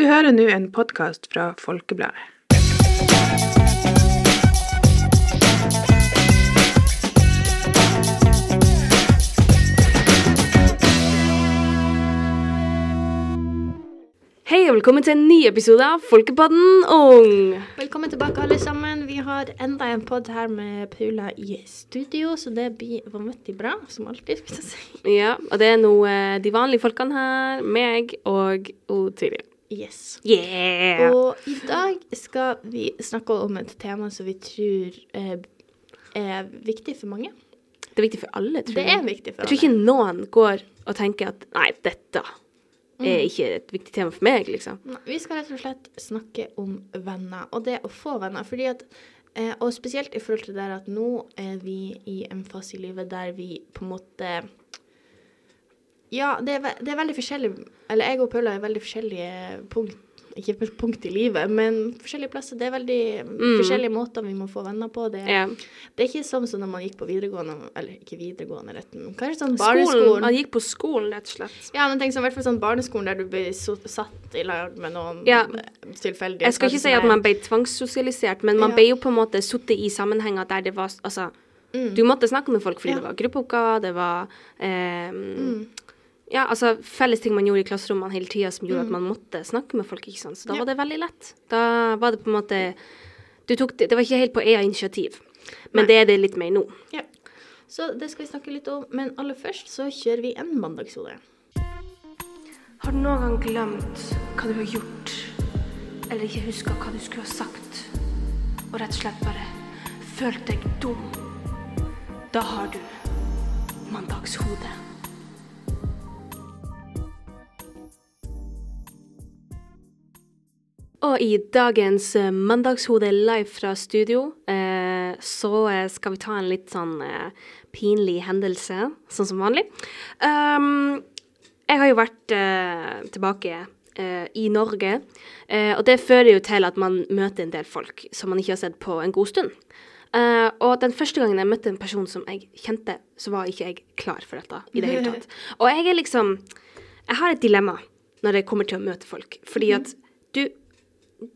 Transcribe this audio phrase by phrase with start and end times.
[0.00, 2.22] Du hører nå en podkast fra Folkebladet.
[14.48, 17.60] Hei og velkommen til en ny episode av Folkepodden Ung.
[17.76, 19.04] Velkommen tilbake, alle sammen.
[19.04, 23.76] Vi har enda en pod her med Paula i studio, så det blir vanvittig bra,
[23.92, 24.40] som alltid.
[24.46, 25.14] skal jeg si.
[25.18, 29.49] Ja, og det er nå eh, de vanlige folkene her, meg og Otrivia.
[29.70, 30.18] Yes.
[30.26, 31.12] Yeah!
[31.14, 35.36] Og i dag skal vi snakke om et tema som vi tror eh,
[36.18, 37.30] er viktig for mange.
[37.90, 38.86] Det er viktig for alle, tror jeg.
[38.86, 39.46] Det er viktig for alle.
[39.46, 42.24] Jeg tror ikke noen går og tenker at nei, dette
[43.00, 43.06] Mm.
[43.08, 44.76] er ikke et viktig tema for meg, liksom.
[44.84, 48.44] Nei, Vi skal rett og slett snakke om venner, og det å få venner.
[48.44, 48.82] fordi at
[49.34, 52.82] eh, Og spesielt i forhold til det at nå er vi i en fase i
[52.82, 54.34] livet der vi på en måte
[56.10, 57.50] Ja, det er, det er veldig forskjellig
[57.90, 59.98] Eller jeg og Paula er veldig forskjellige punkt
[60.38, 62.56] Ikke punkt i livet, men forskjellige plasser.
[62.56, 62.98] Det er veldig
[63.58, 65.08] forskjellige måter vi må få venner på.
[65.10, 65.50] Det, yeah.
[65.96, 69.10] det er ikke sånn som når man gikk på videregående, eller ikke videregående, rett, men
[69.18, 71.58] kanskje sånn Skolen, Man gikk på skolen, rett og slett.
[71.74, 74.46] Ja, men tenk sånn, i hvert fall sånn barneskolen der du blir so satt i
[74.46, 75.42] lag med noen Ja.
[75.98, 76.46] tilfeldige.
[76.46, 78.76] Jeg skal ikke si at man ble tvangssosialisert, men man Ja.
[78.76, 81.32] ble jo på en måte sittet i sammenhenger der det var Altså,
[81.72, 82.96] du måtte snakke med folk fordi Mm.
[82.96, 83.00] Ja.
[83.00, 84.28] det var gruppeoppgaver, det var
[84.60, 85.66] eh, Mm.
[86.30, 89.40] Ja, altså felles ting man gjorde i klasserommene hele tida som gjorde at man måtte
[89.44, 90.38] snakke med folk, ikke sant.
[90.38, 90.58] Så da Mm.
[90.58, 90.64] Ja.
[90.64, 91.34] var det veldig lett.
[91.50, 92.74] Da var det på en måte
[93.48, 95.20] Du tok det Det var ikke helt på eget initiativ,
[95.72, 96.68] men det er det litt mer nå.
[96.92, 97.02] Ja.
[97.66, 101.16] Så det skal vi snakke litt om, men aller først så kjører vi en mandagshode.
[102.78, 104.04] Har du noen gang glemt
[104.36, 105.10] hva du har gjort,
[106.10, 107.84] eller ikke huska hva du skulle ha sagt,
[108.72, 109.44] og rett og slett bare
[110.16, 111.10] følt deg dum?
[112.32, 112.78] Da har du
[113.92, 114.70] mandagshode.
[121.06, 126.50] Og i dagens eh, mandagshode live fra studio, eh, så eh, skal vi ta en
[126.50, 127.30] litt sånn eh,
[127.72, 129.64] pinlig hendelse, sånn som vanlig.
[130.20, 131.00] Um,
[131.70, 133.62] jeg har jo vært eh, tilbake
[133.96, 134.98] eh, i Norge,
[135.48, 138.56] eh, og det fører jo til at man møter en del folk som man ikke
[138.56, 139.56] har sett på en god stund.
[140.10, 143.68] Uh, og den første gangen jeg møtte en person som jeg kjente, så var ikke
[143.68, 145.28] jeg klar for dette i det hele tatt.
[145.60, 146.32] Og jeg er liksom
[147.06, 147.76] Jeg har et dilemma
[148.26, 149.92] når jeg kommer til å møte folk, fordi at
[150.34, 150.48] du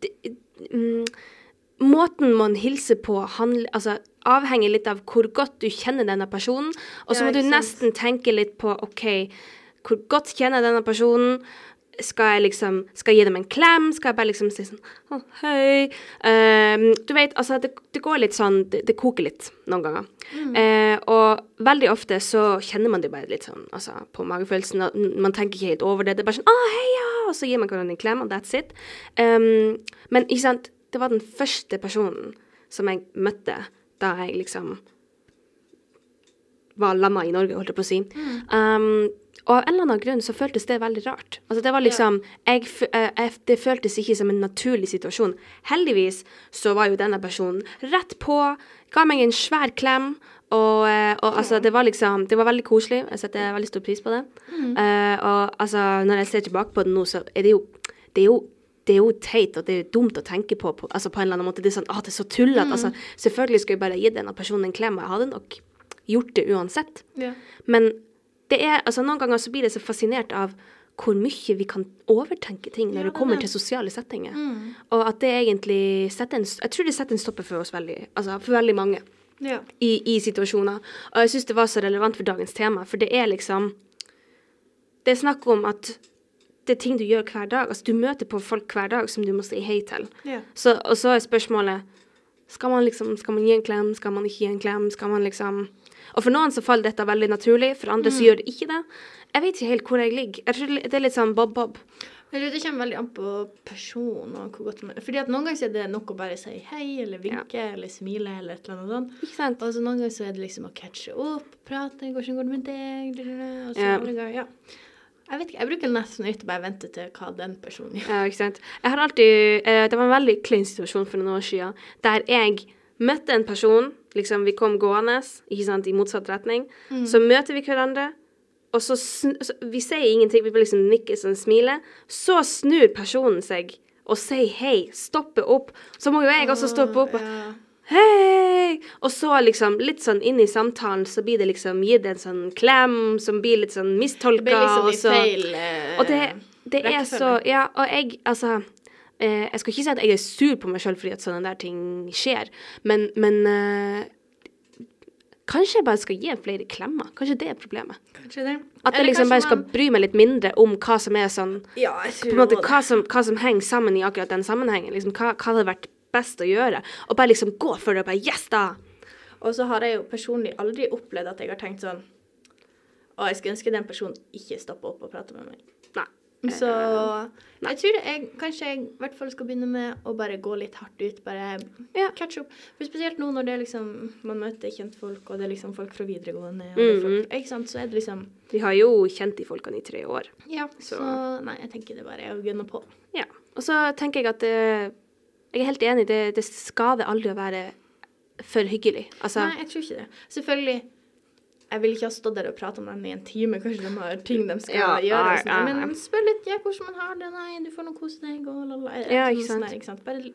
[0.02, 0.12] det,
[0.70, 1.04] mm,
[1.84, 3.96] Måten man hilser på, handl- altså,
[4.30, 6.70] avhenger litt av hvor godt du kjenner denne personen.
[7.08, 9.04] Og så må du nesten tenke litt på OK,
[9.84, 11.40] hvor godt kjenner jeg denne personen?
[12.02, 13.92] Skal jeg liksom Skal jeg gi dem en klem?
[13.94, 14.80] Skal jeg bare liksom si sånn
[15.14, 15.84] oh, hei.
[16.26, 20.08] Um, du vet, altså, det, det går litt sånn Det, det koker litt noen ganger.
[20.58, 24.88] Eh, og veldig ofte så kjenner man det bare litt sånn altså, på magefølelsen.
[25.22, 26.16] Man tenker ikke helt over det.
[26.18, 27.13] Det er bare sånn Å, hei, ja!
[27.28, 28.74] Og så gir man hverandre en klem, og that's it.
[29.18, 29.80] Um,
[30.14, 32.34] men ikke sant, det var den første personen
[32.72, 33.56] som jeg møtte
[34.02, 34.76] da jeg liksom
[36.80, 38.00] var landa i Norge, holdt jeg på å si.
[38.50, 39.12] Um,
[39.44, 41.38] og av en eller annen grunn så føltes det veldig rart.
[41.50, 42.64] Altså det var liksom jeg,
[42.96, 45.34] eh, jeg, Det føltes ikke som en naturlig situasjon.
[45.68, 48.38] Heldigvis så var jo denne personen rett på,
[48.94, 50.14] ga meg en svær klem.
[50.54, 53.02] Og, eh, og altså, det var liksom Det var veldig koselig.
[53.10, 54.22] Jeg setter veldig stor pris på det.
[54.54, 57.64] Eh, og altså, når jeg ser tilbake på det nå, så er det jo
[58.14, 58.42] Det er jo
[58.84, 61.24] det er jo teit og det er dumt å tenke på, på, altså på en
[61.24, 61.62] eller annen måte.
[61.64, 62.68] Det er sånn, ah, det er så tullete.
[62.68, 65.56] Altså, selvfølgelig skulle jeg bare gitt denne personen en klem, og jeg hadde nok
[66.12, 67.00] gjort det uansett.
[67.16, 67.32] Yeah.
[67.64, 67.86] Men
[68.52, 70.52] det er, altså noen ganger så blir jeg så fascinert av
[71.00, 73.46] hvor mye vi kan overtenke ting når Ja, det er kommer det.
[73.48, 74.36] til sosiale settinger.
[74.92, 77.96] Og at det egentlig setter en, Jeg tror det setter en stopper for oss veldig,
[78.14, 79.00] altså for veldig mange
[79.42, 79.60] Ja.
[79.80, 80.78] i, i situasjoner.
[81.12, 83.74] Og jeg syns det var så relevant for dagens tema, for det er liksom
[85.04, 85.98] Det er snakk om at
[86.64, 87.68] det er ting du gjør hver dag.
[87.68, 90.06] Altså du møter på folk hver dag som du må si hei til.
[90.24, 90.40] Ja.
[90.54, 91.82] Så, og så er spørsmålet
[92.48, 95.10] skal man liksom, skal man gi en klem, skal man ikke gi en klem, skal
[95.12, 95.68] man liksom
[96.14, 98.80] Og for noen så faller dette veldig naturlig, for andre så gjør det ikke det.
[99.34, 100.42] Jeg vet ikke helt hvor jeg ligger.
[100.46, 101.78] Jeg tror det er litt sånn bob-bob.
[102.34, 103.32] Det kommer veldig an på
[103.64, 106.56] personen og hvor godt man Fordi at noen ganger er det nok å bare si
[106.70, 109.12] hei, eller vinke, eller smile, eller et eller annet sånt.
[109.22, 109.62] Ikke sant?
[109.62, 112.54] Og så noen ganger så er det liksom å catche opp, prate, hvordan går det
[112.56, 113.22] med deg,
[113.68, 113.98] og så Ja.
[114.02, 114.46] ganger, ja.
[115.30, 118.08] Jeg vet ikke, jeg bruker nesten å bare vente til hva den personen gjør.
[118.10, 118.58] Ja, ikke sant.
[118.82, 121.72] Jeg har alltid eh, Det var en veldig klein situasjon for noen år siden,
[122.02, 122.66] der jeg
[122.98, 125.16] møtte en person, liksom vi kom gående,
[125.50, 126.68] ikke sant, i motsatt retning.
[127.08, 128.12] Så møter vi hverandre,
[128.74, 128.96] og så,
[129.70, 131.80] Vi sier ingenting, vi liksom nikker sånn smiler.
[132.10, 135.70] Så snur personen seg og sier hei, stopper opp.
[135.96, 137.14] Så må jo jeg også stoppe opp.
[137.14, 137.52] og Ja.
[137.86, 138.78] Hei!
[139.04, 142.42] Og så liksom, litt sånn inn i samtalen, så blir det liksom gitt en sånn
[142.56, 146.32] klem som blir litt sånn Det blir liksom og så- feil eh, og det,
[146.64, 147.34] det er så.
[147.44, 148.62] Ja, og jeg, altså
[149.20, 151.42] eh, Jeg skal ikke si at jeg er sur på meg sjøl fordi at sånne
[151.44, 152.48] der ting skjer,
[152.84, 154.04] men, men eh,
[155.46, 157.10] Kanskje jeg bare skal gi flere klemmer?
[157.18, 157.98] Kanskje det er problemet?
[158.16, 158.54] Kanskje det.
[158.84, 161.64] At jeg liksom bare skal man- bry meg litt mindre om hva som er sånn
[161.76, 164.92] Ja, På en måte hva som, hva som henger sammen i akkurat den sammenhengen.
[164.92, 166.82] Liksom, hva, hva hadde vært best å gjøre?
[167.10, 168.76] Og bare liksom gå for det og bare Yes, da!
[169.42, 172.02] Og så har jeg jo personlig aldri opplevd at jeg har tenkt sånn
[173.18, 175.58] Å, jeg skulle ønske den personen ikke stoppa opp og prata med meg.
[176.44, 176.54] Nei.
[176.58, 176.68] Så
[177.64, 180.74] jeg tror jeg kanskje jeg i hvert fall skal begynne med å bare gå litt
[180.74, 181.22] hardt ut.
[181.24, 181.58] Bare
[181.96, 182.10] Ja.
[182.14, 182.50] catch up.
[182.76, 186.04] For spesielt nå når det liksom man møter kjentfolk, og det er liksom folk fra
[186.04, 189.36] videregående, og det er folk, ikke sant, så er det liksom Vi har jo kjent
[189.36, 190.28] de folkene i tre år.
[190.48, 192.82] Ja, så, Så- Nei, jeg tenker det bare er å gunne på.
[193.14, 193.24] Ja.
[193.56, 194.92] Og så tenker jeg at det,
[195.54, 197.72] Jeg er helt enig, det, det skader aldri å være
[198.42, 199.06] for hyggelig.
[199.22, 200.06] Altså Nei, jeg tror ikke det.
[200.28, 200.82] Selvfølgelig
[201.72, 203.58] jeg vil ikke ha stått der og pratet med dem i en time.
[203.62, 205.42] Kanskje de har ting de skal Ja, gjøre.
[205.42, 205.64] sånn.
[205.80, 207.30] Men spør litt ja, hvordan man har det.
[207.32, 208.98] Nei, du får nå kose deg, og la, la, la.
[209.10, 209.64] Ja, ikke sant.
[209.66, 210.04] der, ikke sant?
[210.04, 210.32] Bare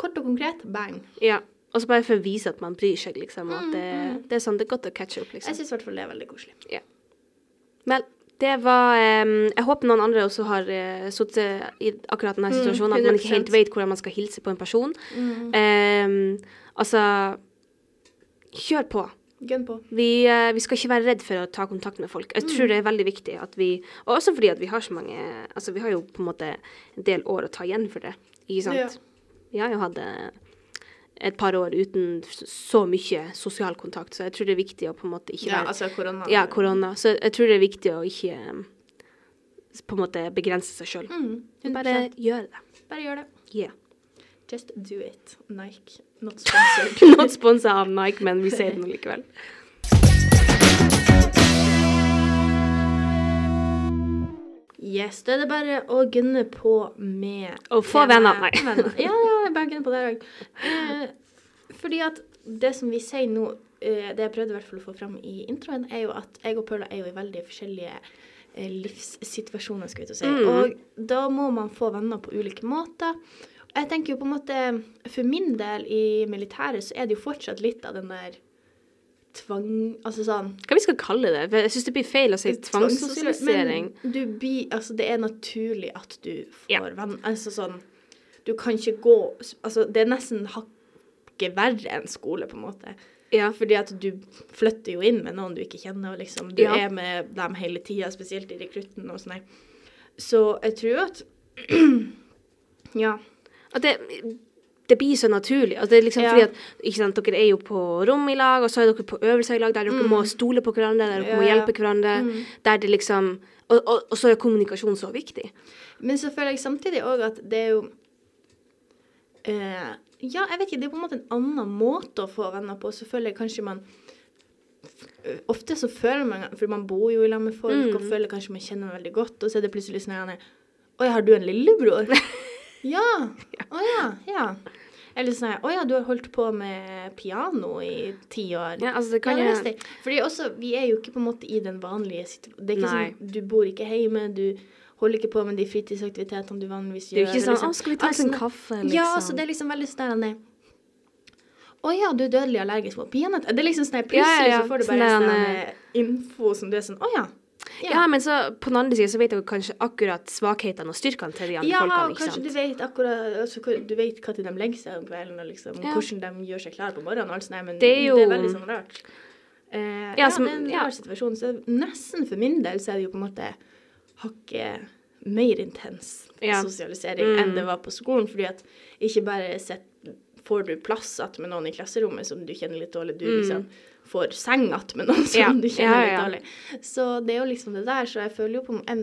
[0.00, 1.02] kort og konkret, bang.
[1.22, 1.38] Ja.
[1.74, 3.52] Og så bare for å vise at man bryr seg, liksom.
[3.54, 3.84] At det,
[4.28, 5.54] det er sånn, det er godt å catche opp, Jeg liksom.
[5.60, 6.82] syns i hvert fall det er veldig koselig.
[7.86, 8.02] Men
[8.42, 12.58] det var um, Jeg håper noen andre også har uh, sittet i akkurat denne Mm,
[12.58, 14.92] situasjonen, at man ikke helt vet hvordan man skal hilse på en person.
[15.16, 15.54] Mm.
[15.54, 16.38] Em,
[16.76, 17.38] altså
[18.52, 19.06] Kjør på.
[19.48, 19.78] Gunn på.
[19.90, 22.30] Vi, eh, vi skal ikke være redd for å ta kontakt med folk.
[22.36, 24.94] Jeg tror det er veldig viktig at vi Og også fordi at vi har så
[24.94, 25.16] mange
[25.54, 26.52] Altså, vi har jo på en måte
[26.96, 28.14] en del år å ta igjen for det,
[28.46, 28.78] ikke sant?
[28.78, 28.88] Ja.
[29.52, 30.30] Vi har jo hatt eh,
[31.22, 34.94] et par år uten så mye sosial kontakt, så jeg tror det er viktig å
[34.96, 36.30] på en måte ikke være Ja, altså korona.
[36.30, 36.94] Ja, korona.
[36.98, 38.62] Så jeg tror det er viktig å ikke eh,
[39.86, 41.10] på en måte begrense seg sjøl.
[41.10, 42.82] Mm, Bare gjøre det.
[42.90, 43.26] Bare gjør det.
[43.54, 43.76] Yeah.
[44.50, 45.36] Just do it.
[45.48, 46.02] Nike.
[46.22, 47.16] Not sponsored.
[47.18, 49.24] Not sponsa av Nike, men vi sier det nå likevel.
[54.82, 58.52] Yes, da er det bare å gunne på med Å få venner, nei.
[58.54, 58.92] venner.
[59.00, 60.24] Ja, ja, bare gunne på det òg.
[60.68, 61.04] Eh,
[61.80, 63.48] fordi at det som vi sier nå,
[63.80, 66.38] eh, det jeg prøvde i hvert fall å få fram i introen, er jo at
[66.44, 70.30] jeg og Paula er jo i veldig forskjellige eh, livssituasjoner, skal vi til å si.
[70.30, 70.52] Mm.
[70.54, 73.18] Og da må man få venner på ulike måter.
[73.74, 74.56] Jeg tenker jo på en måte
[75.08, 78.34] For min del i militæret så er det jo fortsatt litt av den der
[79.38, 79.68] tvang
[80.04, 81.46] Altså sånn Hva vi skal kalle det?
[81.50, 83.88] For jeg syns det blir feil å si tvangssosialisering.
[84.02, 86.82] Men du blir, altså det er naturlig at du får Ja.
[86.98, 87.16] venn.
[87.24, 87.78] Altså sånn
[88.44, 89.16] Du kan ikke gå
[89.62, 92.92] Altså det er nesten hakket verre enn skole, på en måte.
[93.32, 93.48] Ja.
[93.56, 94.10] Fordi at du
[94.52, 96.74] flytter jo inn med noen du ikke kjenner, og liksom Du Ja.
[96.76, 99.32] er med dem hele tida, spesielt i rekrutten og sånn.
[99.32, 99.42] her.
[100.18, 101.22] Så jeg tror at
[102.94, 103.16] Ja.
[103.74, 103.96] At det,
[104.88, 105.76] det blir så naturlig.
[105.78, 106.30] Altså, det er liksom Ja.
[106.32, 109.04] fordi at ikke sant, dere er jo på rom i lag, og så er dere
[109.08, 111.28] på øvelser i lag, der dere må stole på hverandre, der dere Mm.
[111.28, 112.44] Ja, må hjelpe hverandre.
[112.64, 113.38] Der det liksom
[113.70, 115.50] og, og, og så er kommunikasjon så viktig.
[116.00, 117.88] Men så føler jeg samtidig òg at det er jo
[119.44, 122.52] eh, Ja, jeg vet ikke, det er på en måte en annen måte å få
[122.52, 122.90] venner på.
[122.92, 123.80] Jeg kanskje man
[125.48, 127.94] Ofte så føler man For man bor jo i lag med folk, Mm.
[127.94, 130.36] og føler kanskje man kjenner dem veldig godt, og så er det plutselig sånn
[131.00, 132.06] Oi, har du en lillebror?
[132.86, 133.08] ja.
[133.70, 134.06] Å ja.
[134.28, 134.46] Ja.
[135.14, 138.78] Eller sånn Å oh, ja, du har holdt på med piano i ti år.
[138.80, 139.90] Ja, altså, det kan ja, det jeg.
[140.04, 142.38] Fordi også, vi er jo ikke på en måte i den vanlige.
[142.56, 143.10] Det er ikke Nei.
[143.10, 144.46] sånn, du bor ikke hjemme, du
[145.02, 147.18] holder ikke på med de fritidsaktivitetene du vanligvis gjør.
[147.18, 147.74] Det er jo ikke sånn liksom.
[147.74, 148.96] 'Å, skal vi ta oss en kaffe?' liksom.
[148.96, 150.26] Ja, så det er liksom veldig sånn
[151.82, 153.50] å oh, ja, du er dødelig allergisk mot peanøtter.
[153.50, 154.58] Det er liksom sånn Plutselig Ja, ja, ja.
[154.62, 157.24] så får du Sånn bare sånn eh, info som du er sånn Å ja.
[157.82, 161.34] Ja, men så på den andre siden så vet dere kanskje akkurat svakhetene og styrkene
[161.34, 162.44] til de andre Ja, folkene, ikke kanskje sant?
[162.44, 165.92] du vet akkurat altså, Du vet når de legger seg om kvelden, og liksom, Ja.
[165.94, 167.28] hvordan de gjør seg klare på morgenen.
[167.28, 169.02] og alt sånt, men Det er jo- det er veldig sånn rart.
[169.72, 170.82] Eh, ja, som- det er en ja.
[170.84, 171.36] rar situasjon.
[171.36, 173.54] Så nesten for min del så er det jo på en måte
[174.22, 174.80] hakket
[175.24, 176.62] mer intens Ja.
[176.62, 177.38] sosialisering Mm.
[177.42, 178.28] enn det var på skolen.
[178.28, 178.62] fordi at
[179.00, 179.82] ikke bare sett,
[180.44, 183.66] får du plass igjen med noen i klasserommet som du kjenner litt dårlig, du liksom
[184.12, 185.60] får seng igjen med noen som Mm.
[185.64, 186.42] Du kjenner litt dårlig.
[186.84, 189.02] Så det er jo liksom det der, så jeg føler jo på en,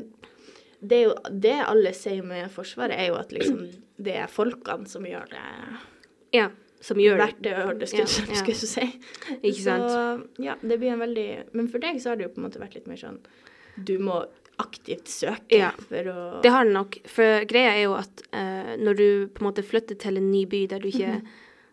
[0.80, 1.14] det, er jo,
[1.44, 3.66] det alle sier med Forsvaret, er jo at liksom
[4.00, 5.46] det er folkene som gjør det
[6.38, 6.46] Ja,
[6.80, 7.26] som gjør det.
[7.26, 8.06] verdt det det, ja.
[8.08, 8.86] skulle jeg si.
[9.42, 9.90] Ikke sant?
[9.92, 12.46] Så ja, det blir en veldig Men for deg så har det jo på en
[12.48, 13.18] måte vært litt mer sånn
[13.76, 14.22] Du må
[14.60, 15.72] aktivt søke Ja.
[15.90, 16.98] for å Det har den nok.
[17.08, 20.46] For greia er jo at uh, når du på en måte flytter til en ny
[20.52, 21.22] by der du ikke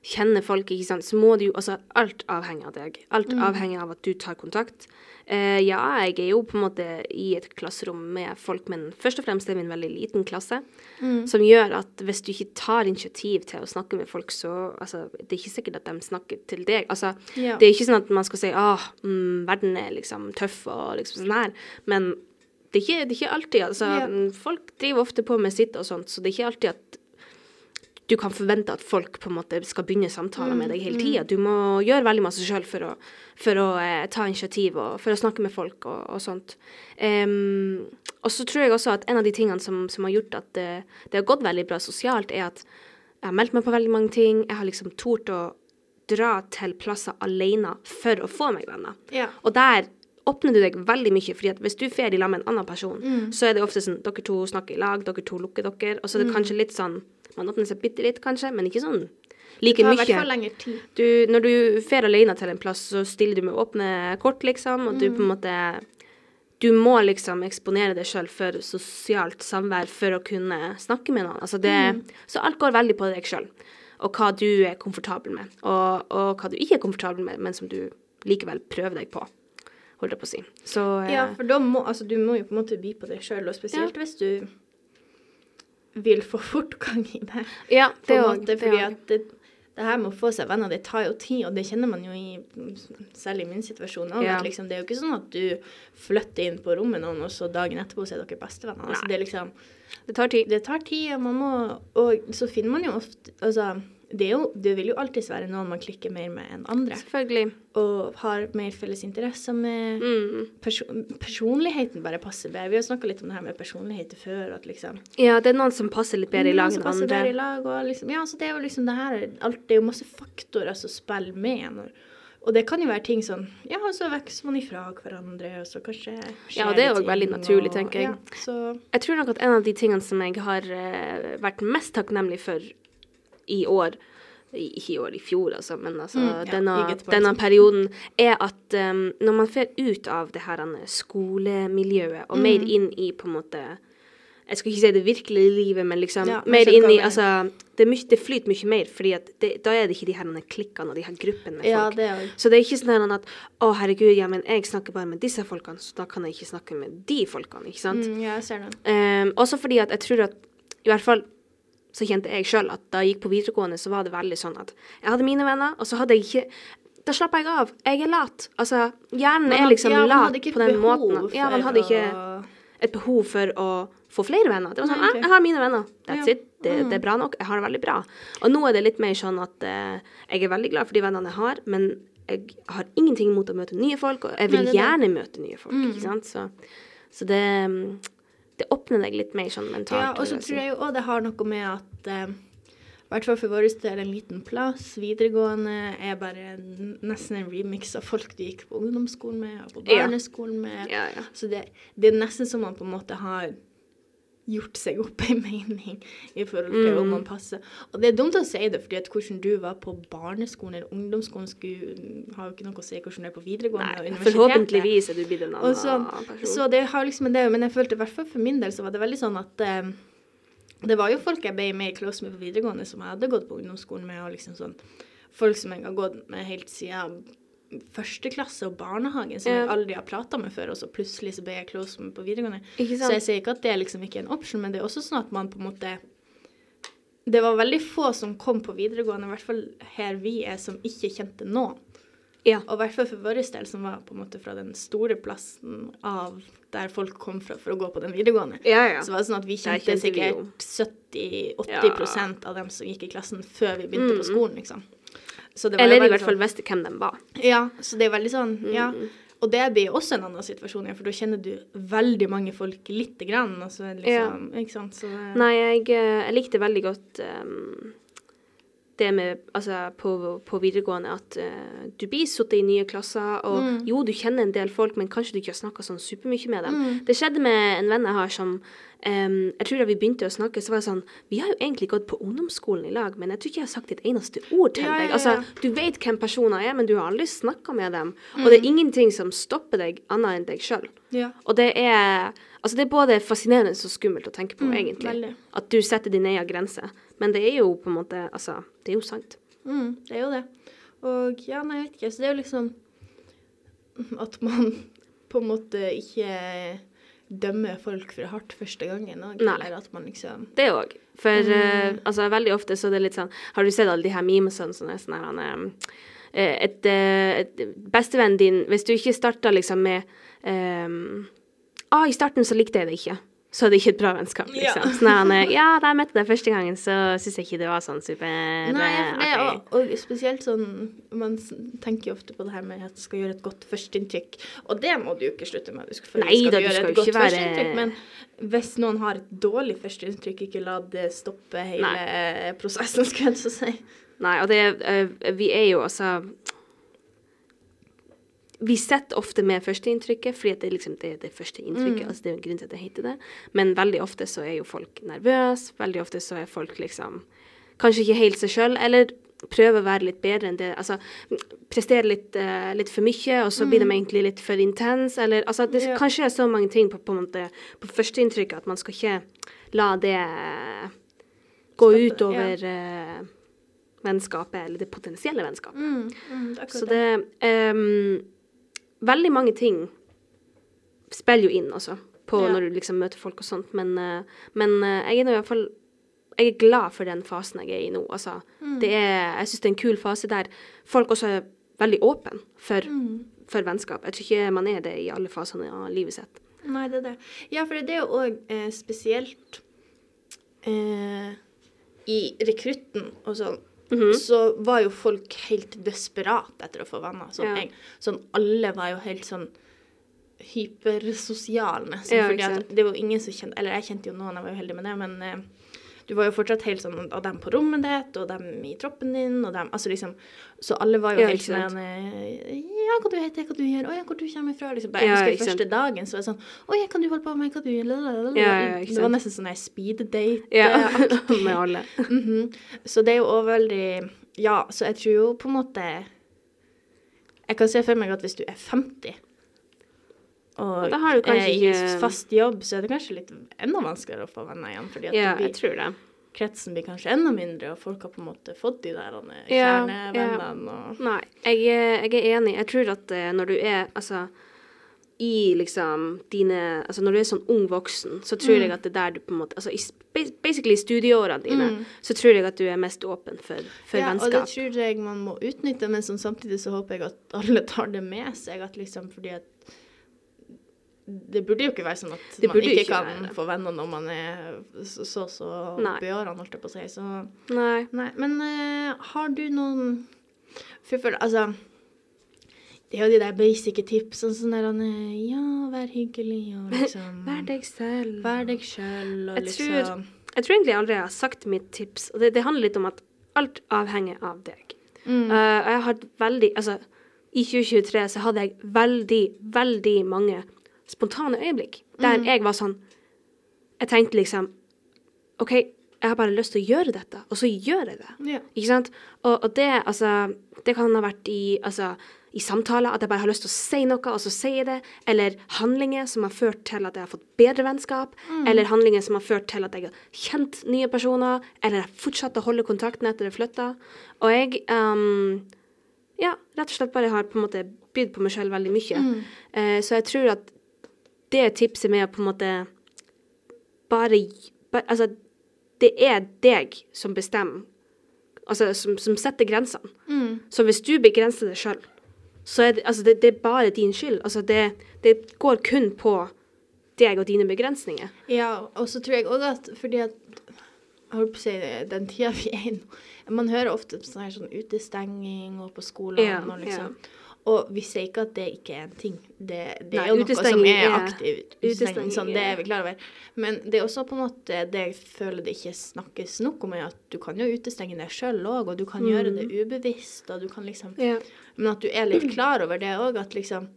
[0.06, 3.00] kjenner folk, ikke sant, så må du jo Altså, alt avhenger av deg.
[3.16, 4.86] Alt avhenger av at du tar kontakt.
[5.26, 9.18] Uh, ja, jeg er jo på en måte i et klasserom med folk, men først
[9.18, 10.60] og fremst er vi en veldig liten klasse.
[11.26, 15.08] Som gjør at hvis du ikke tar initiativ til å snakke med folk, så altså,
[15.18, 16.86] Det er ikke sikkert at de snakker til deg.
[16.88, 17.56] Altså, Ja.
[17.58, 20.96] det er ikke sånn at man skal si ah, mm, verden er liksom tøff og
[21.00, 21.52] liksom sånn her,
[21.86, 22.14] men
[22.72, 24.06] det er ikke, det er ikke alltid altså, Ja.
[24.06, 26.98] mm, Folk driver ofte på med sitt og sånt, så det er ikke alltid at
[28.06, 31.24] du kan forvente at folk på en måte skal begynne samtaler med deg hele tida.
[31.26, 32.92] Du må gjøre veldig masse sjøl for å,
[33.42, 36.54] for å eh, ta initiativ og for å snakke med folk og, og sånt.
[37.02, 37.88] Um,
[38.22, 40.48] og så tror jeg også at en av de tingene som, som har gjort at
[40.58, 40.70] det,
[41.10, 44.14] det har gått veldig bra sosialt, er at jeg har meldt meg på veldig mange
[44.14, 44.44] ting.
[44.46, 45.42] Jeg har liksom tort å
[46.06, 48.94] dra til plasser alene for å få meg venner.
[49.10, 49.32] Ja.
[49.42, 49.88] Og der
[50.26, 52.66] åpner du deg veldig mye, fordi at hvis du drar i lag med en annen
[52.66, 53.02] person,
[53.34, 56.10] så er det ofte sånn dere to snakker i lag, dere to lukker dere, og
[56.10, 56.98] så er det kanskje litt sånn
[57.36, 59.06] Man åpner seg bitte litt, kanskje, men ikke sånn
[59.64, 59.96] like mye.
[59.96, 60.80] Det tar i hvert fall lengre tid.
[60.98, 61.52] Du, når du
[61.86, 63.90] fer alene til en plass, så stiller du med åpne
[64.22, 65.58] kort, liksom, og du på en måte
[66.58, 71.40] Du må liksom eksponere deg sjøl for sosialt samvær for å kunne snakke med noen.
[71.44, 71.74] Altså det,
[72.26, 73.48] Så alt går veldig på deg sjøl,
[74.00, 77.52] og hva du er komfortabel med, og, og hva du ikke er komfortabel med, men
[77.52, 77.90] som du
[78.24, 79.20] likevel prøver deg på,
[80.00, 80.40] holdt jeg på å si.
[80.64, 83.08] Så eh, Ja, for da må altså, du må jo på en måte by på
[83.12, 84.28] deg sjøl, og spesielt hvis du
[86.04, 87.46] vil få fortgang i det.
[87.72, 88.44] ja, det òg.
[88.60, 89.20] fordi at det,
[89.76, 92.04] det her med å få seg venner, det tar jo tid, og det kjenner man
[92.04, 92.38] jo i
[93.16, 94.24] Selv i min situasjon òg.
[94.24, 94.38] Ja.
[94.44, 95.72] Liksom, det er jo ikke sånn at du
[96.06, 98.88] flytter inn på rommet med noen, og så dagen etterpå så er dere bestevenner.
[98.88, 99.52] Altså, det liksom
[100.06, 100.48] Det tar tid.
[100.48, 101.50] Det tar tid, og man må
[102.00, 103.74] Og så finner man jo ofte Altså,
[104.12, 106.94] det, jo, det vil jo alltids være noen man klikker mer med enn andre.
[107.00, 107.52] Selvfølgelig.
[107.80, 110.00] Og har mer felles interesser med.
[110.04, 110.44] Mm.
[110.62, 110.86] Perso
[111.18, 112.70] personligheten bare passer bedre.
[112.70, 114.54] Vi har snakka litt om det her med personligheter før.
[114.54, 117.22] at liksom Ja, det er noen som passer litt bedre i lag enn andre.
[117.28, 119.80] i lag, og liksom, ja, så det er jo liksom det her alt, Det er
[119.82, 121.66] jo masse faktorer som spiller med.
[121.76, 121.90] Når,
[122.46, 125.80] og det kan jo være ting sånn Ja, så vokser man ifra hverandre, og så
[125.82, 126.14] kanskje
[126.46, 128.10] skjer Ja, det er jo veldig naturlig, og- tenker jeg.
[128.14, 131.60] Ja, så Jeg tror nok at en av de tingene som jeg har eh, vært
[131.62, 132.60] mest takknemlig for
[133.48, 133.96] i år
[134.56, 137.88] Ikke i år, i fjor, altså, men altså Mm, ja, denne, denne perioden,
[138.18, 142.68] er at um, når man fer ut av det her skolemiljøet og mer Mm.
[142.68, 143.78] inn i på en måte
[144.48, 147.00] Jeg skal ikke si det virkelige livet, men liksom Ja, mer inn i.
[147.00, 150.90] Altså, det, det flyter mye mer, fordi det, da er det ikke de her klikkene
[150.90, 151.96] og de her gruppene med Ja, folk.
[151.96, 153.24] det er Så det er ikke sånn at
[153.60, 156.46] å, herregud, ja, men jeg snakker bare med disse folkene, så da kan jeg ikke
[156.60, 158.06] snakke med de folkene, ikke sant?
[158.06, 158.76] mm, Ja, jeg ser det.
[158.86, 160.34] Um, også fordi at jeg tror at
[160.84, 161.24] I hvert fall
[161.96, 164.58] så kjente jeg sjøl at da jeg gikk på videregående, så var det veldig sånn
[164.60, 166.48] at jeg hadde mine venner, og så hadde jeg ikke
[167.06, 167.68] Da slapp jeg av.
[167.86, 168.48] Jeg er lat.
[168.58, 171.28] Altså, hjernen er liksom ja, lat på den måten.
[171.30, 172.00] Ja, man hadde ikke
[172.82, 173.66] et behov for å
[174.10, 174.74] få flere venner.
[174.74, 175.84] Det var sånn «Ah, jeg har mine venner.
[176.08, 176.42] That's it.
[176.64, 177.36] Det, det er bra nok.
[177.38, 177.96] Jeg har det veldig bra.
[178.40, 181.04] Og nå er det litt mer sånn at eh, jeg er veldig glad for de
[181.04, 181.86] vennene jeg har, men
[182.26, 184.80] jeg har ingenting imot å møte nye folk, og jeg vil Nei, det er det.
[184.80, 186.26] gjerne møte nye folk, ikke sant.
[186.26, 186.46] Så,
[187.14, 187.84] så det mm,
[188.56, 190.02] det åpner deg litt mer sånn mentalt.
[190.02, 192.34] Ja, og så tror jeg jo òg det har noe med at eh,
[193.06, 194.96] i hvert fall for vår del en liten plass.
[194.98, 199.76] Videregående er bare en, nesten en remix av folk du gikk på ungdomsskolen med, og
[199.76, 200.90] på barneskolen med.
[200.90, 201.22] Ja, ja.
[201.36, 203.52] Så det, det er nesten som man på en måte har
[204.46, 205.96] gjort seg opp en mening
[206.34, 206.98] i forhold til Mm.
[207.00, 207.58] om man passer.
[207.92, 210.92] Og det er dumt å si det, fordi at hvordan du var på barneskolen eller
[210.94, 211.96] ungdomsskolen skulle,
[212.36, 214.32] har jo ikke noe å si hvordan du er på videregående og universitetet.
[214.36, 216.46] forhåpentligvis er du blitt en annen så, person.
[216.54, 218.82] så det har liksom det, men jeg følte i hvert fall for min del så
[218.86, 219.90] var det veldig sånn at eh,
[220.86, 223.48] det var jo folk jeg ble mer close med på videregående som jeg hadde gått
[223.48, 224.74] på ungdomsskolen med, og liksom sånn
[225.32, 227.24] folk som jeg har gått med helt siden
[227.92, 229.64] første klasse og barnehagen, som Ja.
[229.66, 232.22] jeg aldri har prata med før, og så plutselig så ble jeg close med på
[232.24, 232.60] videregående.
[232.78, 235.02] Så jeg sier ikke at det liksom ikke er en option, men det er også
[235.02, 235.98] sånn at man på en måte
[237.28, 239.64] Det var veldig få som kom på videregående, i hvert fall
[239.96, 241.76] her vi er, som ikke kjente noen.
[242.44, 242.60] Ja.
[242.68, 245.16] Og i hvert fall for vår del, som var på en måte fra den store
[245.16, 248.60] plassen av der folk kom fra for å gå på den videregående.
[248.64, 249.00] Ja, ja.
[249.02, 250.54] Så var det sånn at vi kjente kjente sikkert
[251.16, 252.28] 70-80 Ja.
[252.48, 254.18] av dem som gikk i klassen før vi begynte Mm.
[254.18, 254.82] på skolen, liksom.
[255.56, 257.14] Så det var Eller i hvert fall sånn- visste hvem de var.
[257.42, 258.90] Ja, så det er veldig sånn, ja.
[258.92, 259.08] Mm.
[259.42, 262.88] Og det blir også en annen situasjon, ja, for da kjenner du veldig mange folk
[262.88, 264.60] lite grann, Altså, liksom, ja.
[264.62, 267.92] ikke sant, så det, Nei, jeg, eh, jeg likte veldig godt ehm,
[268.98, 273.62] det med Altså på, på videregående at uh, du blir sittet i nye klasser, og
[273.62, 273.78] Mm.
[273.86, 276.64] jo, du kjenner en del folk, men kanskje du ikke har snakka sånn supermye med
[276.64, 277.00] dem.
[277.06, 278.52] Det skjedde med en venn jeg har som
[279.06, 281.58] um, Jeg tror da vi begynte å snakke, så var det sånn Vi har jo
[281.60, 284.40] egentlig gått på ungdomsskolen i lag, men jeg tror ikke jeg har sagt et eneste
[284.52, 285.10] ord til Ja, deg.
[285.12, 288.14] Altså, du vet hvem personer er, men du har aldri snakka med dem.
[288.36, 288.50] Og Mm.
[288.50, 290.88] det er ingenting som stopper deg annet enn deg sjøl.
[291.16, 291.30] Ja.
[291.46, 292.32] Og det er
[292.66, 295.06] Altså, det er både fascinerende og skummelt å tenke på, Mm, egentlig.
[295.06, 295.28] veldig.
[295.54, 296.88] At du setter din egen grense.
[297.20, 299.36] Men det er jo på en måte Altså, det er jo sant.
[299.64, 300.42] Mm, det er jo det.
[301.06, 302.74] Og ja, nei, jeg vet ikke, så det er jo liksom
[304.20, 304.72] at man
[305.30, 306.80] på en måte ikke
[307.28, 310.92] dømmer folk for hardt første gangen, og, eller at man liksom Det òg.
[311.18, 311.48] For Mm.
[311.50, 314.22] uh, altså, veldig ofte så er det litt sånn Har du sett alle de her
[314.22, 315.70] memesene som er sånn her han er,
[316.34, 317.56] eh, et, eh, et
[317.90, 320.02] Bestevennen din Hvis du ikke starter liksom med
[320.46, 321.26] ehm,
[321.92, 323.18] ah, i starten så likte jeg det ikke.
[323.56, 324.74] Så er det ikke et bra vennskap, Ja.
[324.74, 324.90] liksom.
[324.98, 327.68] Sånn, at, eh, ja, da jeg møtte deg første gangen, så syns jeg ikke det
[327.70, 329.36] var sånn super Nei, det, okay.
[329.46, 330.64] og, og spesielt sånn
[331.16, 331.38] Man
[331.80, 334.36] tenker jo ofte på det her med at du skal gjøre et godt førsteinntrykk.
[334.68, 335.88] Og det må du jo ikke slutte med.
[335.88, 337.94] Du skal, Nei skal da, du gjøre skal et godt være- førsteinntrykk, Men
[338.52, 343.50] hvis noen har et dårlig førsteinntrykk, ikke la det stoppe hele prosessen, skulle jeg til
[343.50, 343.72] å si.
[344.20, 346.18] Nei, og det eh, Vi er jo altså
[348.58, 352.06] Vi sitter ofte med førsteinntrykket, fordi det, liksom, det er det første inntrykket.
[352.08, 353.16] altså Det er jo en til at det heter det.
[353.52, 355.74] Men veldig ofte så er jo folk nervøse.
[355.78, 357.22] Veldig ofte så er folk liksom
[357.80, 359.12] kanskje ikke helt seg sjøl, eller
[359.52, 360.70] prøver å være litt bedre enn det.
[360.80, 360.96] Altså
[361.72, 365.44] prestere litt, uh, litt for mye, og så blir de egentlig litt for intens, eller
[365.46, 365.96] altså Det Ja.
[365.98, 369.22] kan skje så mange ting på, på, måte, på førsteinntrykket at man skal ikke
[369.72, 370.88] la det eh,
[371.76, 373.26] gå Stoppe, ut over uh,
[374.06, 375.80] vennskapet, eller det potensielle vennskapet.
[375.80, 378.24] Mm, mm, det Så det ehm,
[379.06, 379.84] Veldig mange ting
[381.14, 381.96] spiller jo inn altså,
[382.26, 382.48] på Ja.
[382.52, 384.22] når du liksom møter folk og sånt, men, eh,
[384.54, 385.66] men eh, jeg er nå i hvert fall
[386.38, 388.02] jeg er glad for den fasen jeg er i nå.
[388.12, 388.78] Altså, Mm.
[388.80, 390.44] det er, jeg syns det er en kul fase der
[390.84, 391.44] folk også er
[391.80, 393.24] veldig åpne for, Mm.
[393.48, 394.02] for vennskap.
[394.04, 396.40] Jeg tror ikke man er det i alle fasene av livet sitt.
[396.66, 397.18] Nei, det er det.
[397.50, 399.60] Ja, for det er jo òg eh, spesielt
[400.66, 401.32] eh,
[402.06, 403.58] i rekrutten og sånn.
[403.90, 404.12] Mhm.
[404.18, 407.28] Så var jo folk helt desperate etter å få venner.
[407.32, 407.68] Sånn, Ja.
[408.00, 409.48] sånn alle var jo helt sånn
[410.40, 412.16] hypersosiale, nesten.
[412.18, 414.44] Ja, fordi at det var jo ingen som kjente Eller jeg kjente jo noen, jeg
[414.44, 415.36] var jo heldig med det, men eh,
[416.06, 419.12] du var jo fortsatt helt sånn av dem på rommet ditt, og dem i troppen
[419.16, 420.12] din, og dem Altså liksom
[420.62, 422.52] Så alle var jo Ja, helt sånn eh,
[422.86, 424.94] Ja, hva du heter, hva du gjør, å ja, hvor du kommer fra, liksom.
[424.94, 425.50] Ja, jeg husker sant.
[425.50, 427.70] første dagen, så var det sånn Å ja, kan du holde på med hva du
[427.72, 427.92] gjør.
[428.38, 430.46] Ja, ja, Det var nesten sånn ei speed-date.
[430.54, 430.88] Ja,
[431.46, 431.84] med alle.
[432.06, 432.52] Mhm.
[432.86, 433.86] Så det er jo òg veldig
[434.38, 435.86] Ja, så jeg tror jo på en måte
[437.46, 439.18] Jeg kan se for meg at hvis du er 50
[440.58, 443.80] og Da har du kanskje i ikke- fast jobb, så er det kanskje litt enda
[443.84, 444.88] vanskeligere å få venner igjen.
[444.88, 445.94] Fordi at Ja, blir, jeg tror det.
[446.34, 450.16] kretsen blir kanskje enda mindre, og folk har på en måte fått de der kjernevennene.
[450.16, 452.56] Ja, og Nei, jeg, er- jeg er enig.
[452.56, 454.28] Jeg tror at eh, når du er altså
[455.18, 458.90] i liksom dine Altså når du er sånn ung voksen, så tror jeg at det
[458.92, 459.80] er der du på en måte Altså i,
[460.42, 464.12] basically i studieårene dine, så tror jeg at du er mest åpen for, for ja,
[464.12, 467.86] og det tror jeg man må utnytte, men samtidig så håper jeg at alle tar
[467.92, 468.60] det med seg.
[468.60, 469.44] At liksom fordi at
[471.06, 473.88] det burde jo ikke være sånn at man ikke, ikke kan være få venner når
[473.92, 474.40] man er
[474.82, 475.92] så så, så Nei.
[475.94, 476.82] oppe i årene, holdt jeg på å si.
[476.90, 477.04] Så
[477.54, 477.86] Nei.
[477.94, 479.92] Nei, men uh, har du noen
[480.86, 481.48] føler Altså
[482.90, 485.42] det er jo de der basic tipsene sånn der eh, Ja,
[485.72, 488.20] vær hyggelig og liksom Vær deg selv.
[488.24, 490.04] Vær deg sjøl og Jeg tror- liksom
[490.36, 492.86] Jeg tror egentlig jeg aldri har sagt mitt tips, og det, det handler litt om
[492.86, 493.00] at
[493.36, 494.74] alt avhenger av deg.
[495.04, 495.30] Mm.
[495.30, 496.78] Uh, jeg har hatt veldig Altså,
[497.32, 499.22] i 2023 så hadde jeg veldig,
[499.54, 500.42] veldig mange
[500.90, 502.76] spontane øyeblikk der jeg var sånn
[503.80, 504.52] Jeg tenkte liksom
[505.42, 508.12] OK, jeg har bare lyst til å gjøre dette, og så gjør jeg det.
[508.24, 508.44] Yeah.
[508.54, 508.86] Ikke sant?
[509.22, 510.32] Og, og det, altså
[510.64, 511.90] Det kan ha vært i, altså,
[512.32, 514.68] i samtaler, at jeg bare har lyst til å si noe, og så sier jeg
[514.70, 514.78] det.
[515.12, 518.16] Eller handlinger som har ført til at jeg har fått bedre vennskap.
[518.48, 521.44] Eller handlinger som har ført til at jeg har kjent nye personer.
[521.60, 523.70] Eller jeg fortsatt å holde kontakten etter jeg flytta.
[524.24, 525.44] Og jeg um,
[526.20, 527.64] ja, rett og slett bare har på en måte
[527.96, 529.02] bydd på meg selv veldig mye.
[529.56, 530.52] Eh, så jeg tror at
[531.34, 532.50] det tipset med å på en måte
[533.90, 535.06] bare, gi- Altså,
[535.80, 537.62] det er deg som bestemmer.
[538.46, 539.88] Altså, som, som setter grensene.
[540.08, 540.40] Mm.
[540.52, 541.80] Så hvis du begrenser deg sjøl,
[542.46, 544.20] så er det, altså, det, det er bare din skyld.
[544.22, 546.12] Altså, det, det går kun på
[547.00, 548.12] deg og dine begrensninger.
[548.28, 551.56] Ja, og så tror jeg òg at fordi at jeg holdt på å si
[551.90, 555.82] den tida vi er i nå Man hører ofte sånn her sånn utestenging og på
[555.82, 556.96] skolene Ja, og liksom
[557.46, 559.18] Og vi sier ikke at det ikke er en ting.
[559.38, 562.10] Det, det Nei, er jo noe som er aktivt aktiv utestenging.
[562.16, 562.96] Sånn, det er- vi klar over.
[563.36, 566.72] Men det er også på en måte det jeg føler det ikke snakkes nok om,
[566.74, 570.28] er at du kan jo utestenge deg sjøl òg, og du kan gjøre det ubevisst,
[570.30, 571.18] og du kan liksom Ja.
[571.56, 573.68] Men at du er litt klar over det òg, at liksom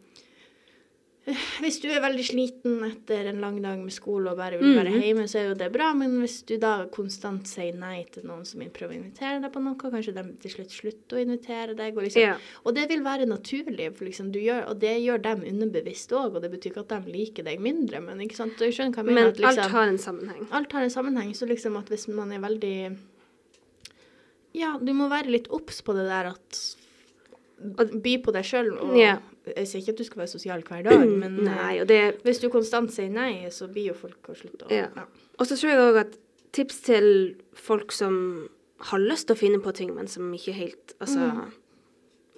[1.64, 4.94] Hvis du er veldig sliten etter en lang dag med skole og bare vil være
[4.96, 5.02] mm.
[5.04, 8.46] hjemme, så er jo det bra, men hvis du da konstant sier nei til noen
[8.48, 11.98] som prøver å invitere deg på noe, kanskje de til slutt slutter å invitere deg,
[11.98, 12.34] og liksom Ja.
[12.64, 16.42] Og det vil være naturlig, liksom du gjør, og det gjør dem underbevisst òg, og
[16.42, 19.12] det betyr ikke at de liker deg mindre, men ikke sant, du skjønner hva jeg
[19.12, 19.22] mener?
[19.22, 20.50] Men at liksom, alt har en sammenheng.
[20.52, 22.76] alt har en sammenheng, så liksom at hvis man er veldig
[24.58, 26.62] Ja, du må være litt obs på det der at
[27.60, 28.70] By på deg sjøl.
[28.80, 28.94] Og.
[29.56, 32.00] Jeg sier ikke at du skal være sosial hver dag, men eh, Nei, og det
[32.26, 34.88] hvis du konstant sier nei, så blir jo folk å slutte å Ja.
[35.40, 36.18] Og så tror jeg òg at
[36.52, 37.10] tips til
[37.54, 38.50] folk som
[38.90, 41.30] har lyst til å finne på ting, men som ikke helt altså,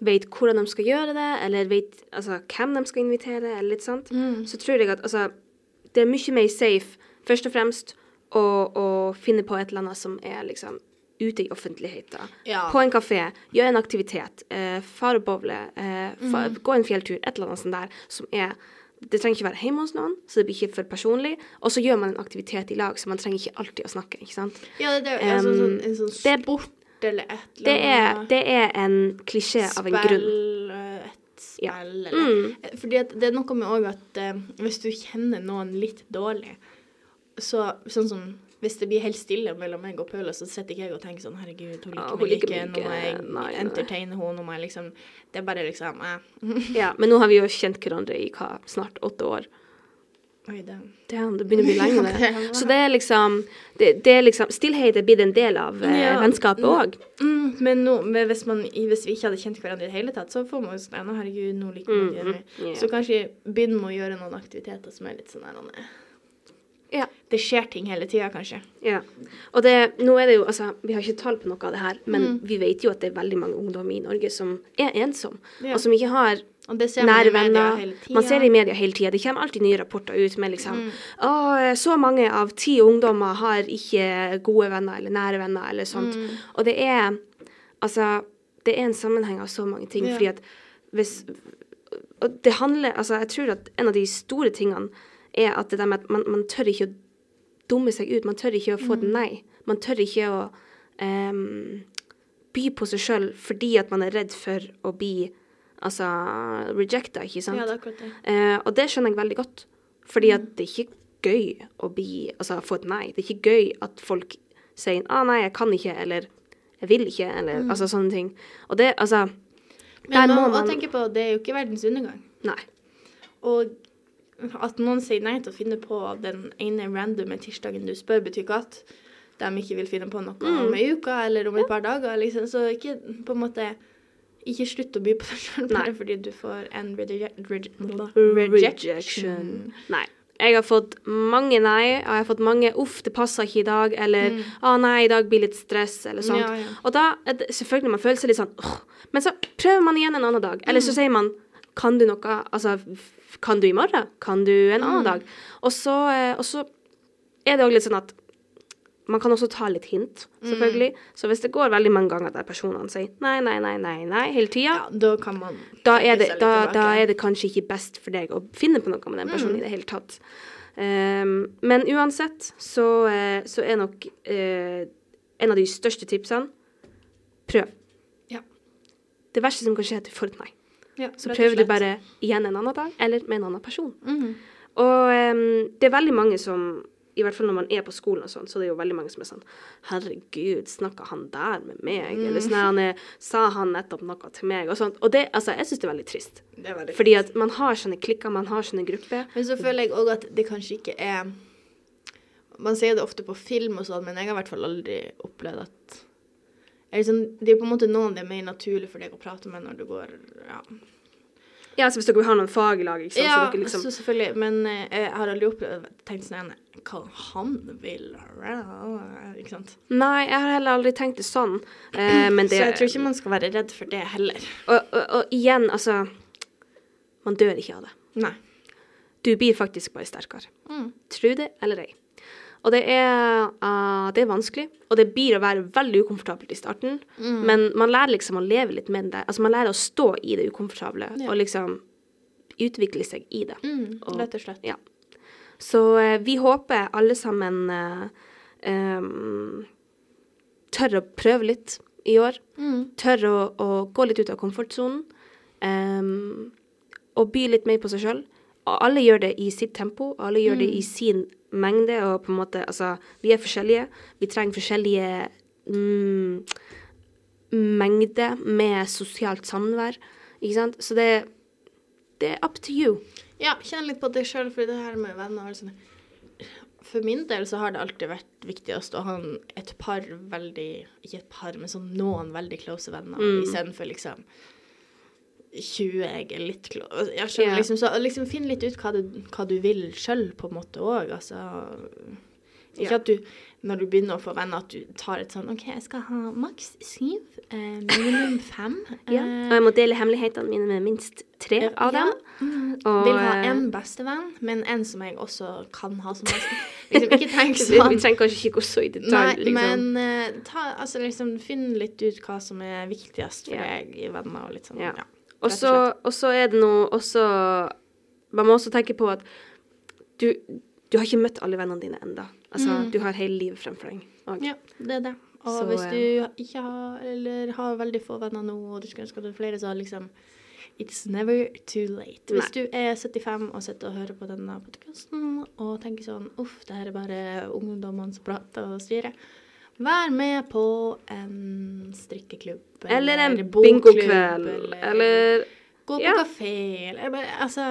[0.01, 3.83] vet hvordan de skal gjøre det, eller vet altså, hvem de skal invitere, eller litt
[3.85, 4.45] sånt, Mm.
[4.49, 5.29] så tror jeg at altså,
[5.93, 6.97] det er mye mer safe,
[7.27, 7.95] først og fremst,
[8.31, 8.41] å,
[8.73, 10.79] å finne på et eller annet som er liksom
[11.21, 12.27] ute i offentligheten.
[12.45, 12.65] Ja.
[12.71, 16.59] På en kafé, gjøre en aktivitet, eh, fare bowle, eh, fa Mm.
[16.63, 18.53] gå en fjelltur, et eller annet sånt der, som er
[19.09, 21.35] Det trenger ikke være hjemme hos noen, så det blir ikke for personlig.
[21.63, 24.19] Og så gjør man en aktivitet i lag, så man trenger ikke alltid å snakke,
[24.21, 24.53] ikke sant.
[24.79, 26.69] Ja, det, er Um, sånn, en sånn sport
[27.01, 28.29] eller et eller Det er, annet.
[28.29, 30.21] det er en klisjé av en grunn.
[30.21, 31.71] Spill, eh, et Ja.
[31.71, 32.55] spill, eller Mm.
[32.77, 36.55] Fordi at det er noe med òg at eh, hvis du kjenner noen litt dårlig,
[37.39, 40.83] så sånn som hvis det blir helt stille mellom meg og Paula, så sitter ikke
[40.85, 42.67] jeg og tenker sånn Herregud, hun Ja, liker hun meg liker ikke.
[42.69, 43.31] Nå må jeg ikke.
[43.37, 44.35] Nei, entertaine henne.
[44.37, 44.91] Nå må jeg liksom
[45.31, 46.19] Det er bare liksom eh.
[46.81, 49.49] Ja, men nå har vi jo kjent hverandre i hva, snart åtte år.
[50.49, 50.75] Oi, det
[51.11, 52.55] Damn, det begynner å bli lenge, Det.
[52.57, 53.35] Så det er liksom
[53.77, 56.13] det, det er liksom Stillhet er blitt en del av eh, Ja.
[56.21, 56.95] vennskapet òg.
[57.21, 60.13] mm, Men nå, men hvis, man, hvis vi ikke hadde kjent hverandre i det hele
[60.15, 62.77] tatt, så får man jo sånn «Nei, Herregud, nå liker Mm, man mm, ikke yeah.
[62.79, 65.57] Så kanskje begynne med å gjøre noen aktiviteter som er litt sånn her
[66.91, 67.05] Ja.
[67.31, 68.61] Det skjer ting hele tida, kanskje.
[68.83, 68.99] Ja.
[69.53, 71.79] Og det, nå er det jo, altså, Vi har ikke tall på noe av det
[71.79, 72.39] her, men Mm.
[72.43, 75.73] vi vet jo at det er veldig mange ungdommer i Norge som er ensomme, Ja.
[75.75, 77.93] og som ikke har Og det ser man i nære media venner.
[78.11, 79.09] Man ser det i media hele tida.
[79.11, 80.91] Det kommer alltid nye rapporter ut med liksom Mm.
[81.19, 86.15] Å, så mange av ti ungdommer har ikke gode venner eller nære venner eller sånt.
[86.15, 86.29] Mm.
[86.57, 87.17] Og det er
[87.81, 88.23] Altså,
[88.63, 90.05] det er en sammenheng av så mange ting.
[90.05, 90.13] Ja.
[90.17, 90.41] Fordi at
[90.93, 91.23] hvis
[92.21, 94.89] Og det handler Altså, jeg tror at en av de store tingene
[95.33, 96.93] er at det der med at man, man tør ikke å
[97.69, 98.25] dumme seg ut.
[98.25, 99.03] Man tør ikke å få Mm.
[99.03, 99.43] et nei.
[99.65, 100.51] Man tør ikke å
[101.01, 101.83] um,
[102.53, 105.31] by på seg sjøl fordi at man er redd for å bli
[105.81, 106.05] altså
[106.77, 107.57] rejecta, ikke sant?
[107.57, 108.11] Ja, det er akkurat det.
[108.27, 109.65] Uh, og det skjønner jeg veldig godt.
[110.11, 110.35] Fordi Mm.
[110.35, 113.11] at det er ikke gøy å bli, altså, få et nei.
[113.15, 114.35] Det er ikke gøy at folk
[114.75, 116.21] sier 'Å, nei, jeg kan ikke', eller
[116.81, 118.35] 'Jeg vil ikke', eller altså sånne ting.
[118.69, 119.29] Og det, altså
[120.09, 122.21] Der man må man- tenke på, det er jo ikke verdens undergang.
[122.43, 122.57] Nei.
[123.43, 123.69] Og
[124.61, 128.43] at noen sier nei til å finne på den ene randome tirsdagen du spør, betyr
[128.45, 128.83] ikke at
[129.41, 130.67] de ikke vil finne på noe Mm.
[130.67, 132.15] om ei uke eller om et par dager.
[132.17, 132.43] liksom.
[132.47, 133.75] Så ikke på en måte
[134.45, 139.73] ikke slutt å by på deg sjøl bare fordi du får en reje reje rejection.
[139.89, 140.05] Nei.
[140.41, 143.63] Jeg har fått mange nei, og jeg har fått mange 'uff, det passer ikke i
[143.63, 144.31] dag', eller
[144.63, 146.41] 'å nei, i dag blir litt stress', eller sånt.
[146.41, 146.49] Mm.
[146.49, 146.67] Ja, ja.
[146.83, 148.81] Og da er det selvfølgelig man føler seg litt sånn åh,
[149.13, 150.63] Men så prøver man igjen en annen dag.
[150.65, 150.87] Eller Mm.
[150.87, 151.31] så sier man
[151.75, 152.79] 'kan du noe', altså
[153.41, 154.07] 'kan du i morgen'?
[154.19, 154.87] Kan du en Mm.
[154.87, 155.21] annen dag?
[155.63, 156.65] Og så, eh, og så
[157.45, 158.13] er det òg litt sånn at
[159.07, 160.49] man kan også ta litt hint, Mm.
[160.51, 160.95] selvfølgelig.
[161.15, 164.31] Så hvis det går veldig mange ganger der personene sier nei, nei, nei, nei, nei
[164.31, 167.67] hele tida, Ja, da kan man da er, det, da, da er det kanskje ikke
[167.67, 170.19] best for deg å finne på noe med den personen i det hele tatt.
[170.77, 174.85] Um, men uansett så, eh, så er nok uh,
[175.39, 176.47] en av de største tipsene
[177.47, 177.67] prøv.
[178.29, 178.39] Ja.
[179.33, 180.51] Det verste som kan skje, er at du får et nei.
[180.99, 183.93] Ja, Så prøver du bare igjen en annen dag, eller med en annen person.
[184.03, 184.33] Mm.
[184.81, 185.45] Og um,
[185.79, 186.83] det er veldig mange som
[187.19, 188.95] i hvert fall når man er på skolen og sånn, så det er jo veldig
[188.95, 189.43] mange som er sånn
[189.89, 192.15] Herregud, snakka han der med meg?
[192.17, 192.25] Mm.
[192.29, 194.71] Eller sånn, han er, sa han nettopp noe til meg?
[194.71, 194.99] Og sånt.
[195.03, 196.43] Og det, altså, jeg syns det er veldig trist.
[196.55, 199.27] Det er veldig Fordi at man har sånne klikker, man har sånne grupper.
[199.35, 201.33] Men så føler jeg òg at det kanskje ikke er
[202.61, 205.01] Man sier det ofte på film og sånn, men jeg har i hvert fall aldri
[205.25, 205.99] opplevd at
[206.91, 209.19] eller sånn, Det er på en måte noen det er mer naturlig for deg å
[209.21, 210.09] prate med når du går
[210.47, 210.61] Ja,
[211.77, 213.25] Ja, så Hvis dere har noen fag i lag, ikke sant?
[213.25, 214.35] ja så liksom, så selvfølgelig.
[214.35, 216.51] Men eh, jeg har aldri opplevd tenkt sånn
[216.83, 217.01] Hva
[217.31, 218.09] han vil
[219.39, 219.77] Ikke sant.
[219.89, 221.61] Nei, jeg har heller aldri tenkt det sånn.
[221.93, 224.51] Eh, men det så jeg tror ikke man skal være redd for det heller.
[224.67, 226.03] og, og, og igjen, altså
[227.23, 227.95] Man dør ikke av det.
[228.19, 228.35] Nei.
[229.23, 230.49] Du blir faktisk bare sterkere.
[230.69, 230.87] Mm.
[231.13, 231.91] Tro det eller ei.
[232.61, 236.57] Og det er, uh, det er vanskelig, og det blir å være veldig ukomfortabelt i
[236.59, 236.99] starten.
[237.17, 237.39] Mm.
[237.49, 239.23] Men man lærer liksom å leve litt med det.
[239.27, 241.29] Altså man lærer å stå i det ukomfortable, Ja.
[241.31, 241.79] og liksom
[242.61, 243.57] utvikle seg i det.
[243.63, 244.59] Mm, Og- rett og slett.
[244.63, 244.75] Ja.
[245.57, 248.07] Så uh, vi håper alle sammen uh,
[248.69, 249.65] um,
[250.71, 252.37] tør å prøve litt i år.
[252.57, 252.91] Mm.
[252.97, 255.03] Tør å, å gå litt ut av komfortsonen.
[255.61, 256.51] Um,
[257.17, 258.21] og by litt mer på seg sjøl.
[258.69, 261.97] Alle gjør det i sitt tempo, alle gjør det i sin mengde.
[262.05, 263.87] Og på en måte, altså, vi er forskjellige.
[264.21, 265.07] Vi trenger forskjellige
[265.65, 266.43] mm,
[267.81, 269.97] mengder med sosialt samvær.
[270.41, 270.77] Ikke sant?
[270.83, 271.09] Så det,
[272.21, 272.99] det er up to you.
[273.41, 275.73] Ja, kjenn litt på det sjøl, for det her med venner og sånn.
[276.91, 279.13] For min del så har det alltid vært viktigst å ha
[279.55, 280.71] et par veldig
[281.05, 283.43] Ikke et par, men sånn noen veldig close venner Mm.
[283.45, 284.25] istedenfor liksom
[285.51, 286.85] 20 jeg er litt klo...
[287.11, 287.59] Jeg skjønner Ja.
[287.59, 289.01] liksom, så liksom Finn litt ut hva du,
[289.35, 291.11] hva du vil sjøl, på en måte òg.
[291.11, 291.35] Altså
[292.79, 292.95] Ikke Ja.
[293.01, 293.17] at du,
[293.67, 296.19] når du begynner å få venner, at du tar et sånn OK, jeg skal ha
[296.31, 297.19] maks syv,
[297.51, 298.77] eh, minimum fem.
[299.11, 299.25] Ja.
[299.49, 302.13] Og jeg må dele hemmelighetene mine med minst tre av dem.
[302.39, 306.25] Mm, Og, vil ha én en bestevenn, men en som jeg også kan ha som
[306.31, 306.63] bestevenn.
[306.91, 307.87] Liksom, ikke tenk sånn.
[307.91, 309.53] vi trenger kanskje ikke gå så i Nei, liksom.
[309.53, 313.67] men eh, ta, altså, liksom, finn litt ut hva som er viktigst for Ja.
[313.79, 314.79] deg i venner og litt sånn.
[314.79, 314.91] Ja.
[314.97, 315.05] Ja.
[315.41, 317.23] Og så er det noe også
[318.31, 319.23] Man må også tenke på at
[320.21, 320.29] du,
[320.91, 322.27] du har ikke møtt alle vennene dine enda.
[322.53, 322.91] Altså, Mm.
[322.91, 324.05] du har hele livet fremfor deg.
[324.27, 325.15] Og, Ja, det er det.
[325.43, 328.87] Og Så, hvis eh, du ikke har, eller har veldig få venner nå, og du
[328.87, 330.09] skulle ønske du hadde flere, så liksom
[330.79, 332.31] It's never too late.
[332.33, 336.63] Hvis du er 75 og sitter og hører på denne podkasten og tenker sånn Uff,
[336.65, 339.11] det her er bare ungdommene som prater og styrer.
[339.81, 340.63] Vær med på
[341.11, 342.85] en strikkeklubb.
[342.89, 344.47] Eller en bokklubb, bingokveld,
[344.81, 345.45] eller
[345.87, 346.13] Gå på Ja.
[346.23, 347.09] kafé, eller
[347.41, 347.61] Altså,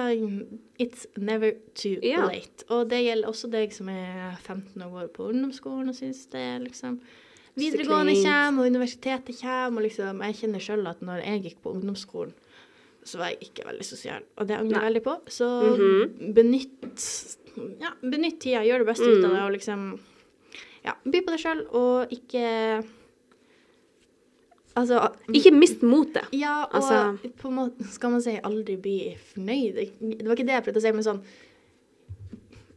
[0.79, 2.25] it's never too Ja.
[2.27, 2.65] late.
[2.69, 6.39] Og det gjelder også deg som er 15 og går på ungdomsskolen og syns det
[6.39, 6.99] er liksom
[7.55, 11.73] Videregående kommer, og universitetet kommer, og liksom Jeg kjenner sjøl at når jeg gikk på
[11.75, 12.33] ungdomsskolen,
[13.03, 15.15] så var jeg ikke veldig sosial, og det angrer jeg veldig på.
[15.27, 16.33] Så Mhm.
[16.33, 17.37] benytt
[17.81, 19.35] Ja, benytt tida, gjør det beste ut av Mm.
[19.35, 19.99] det, og liksom
[20.85, 22.83] Ja, by på deg sjøl, og ikke
[24.79, 25.01] Altså
[25.35, 26.29] Ikke mist motet.
[26.31, 29.75] ja, og Altså- på en måte skal man si aldri bli fornøyd.
[29.99, 31.21] Det var ikke det jeg prøvde å si, men sånn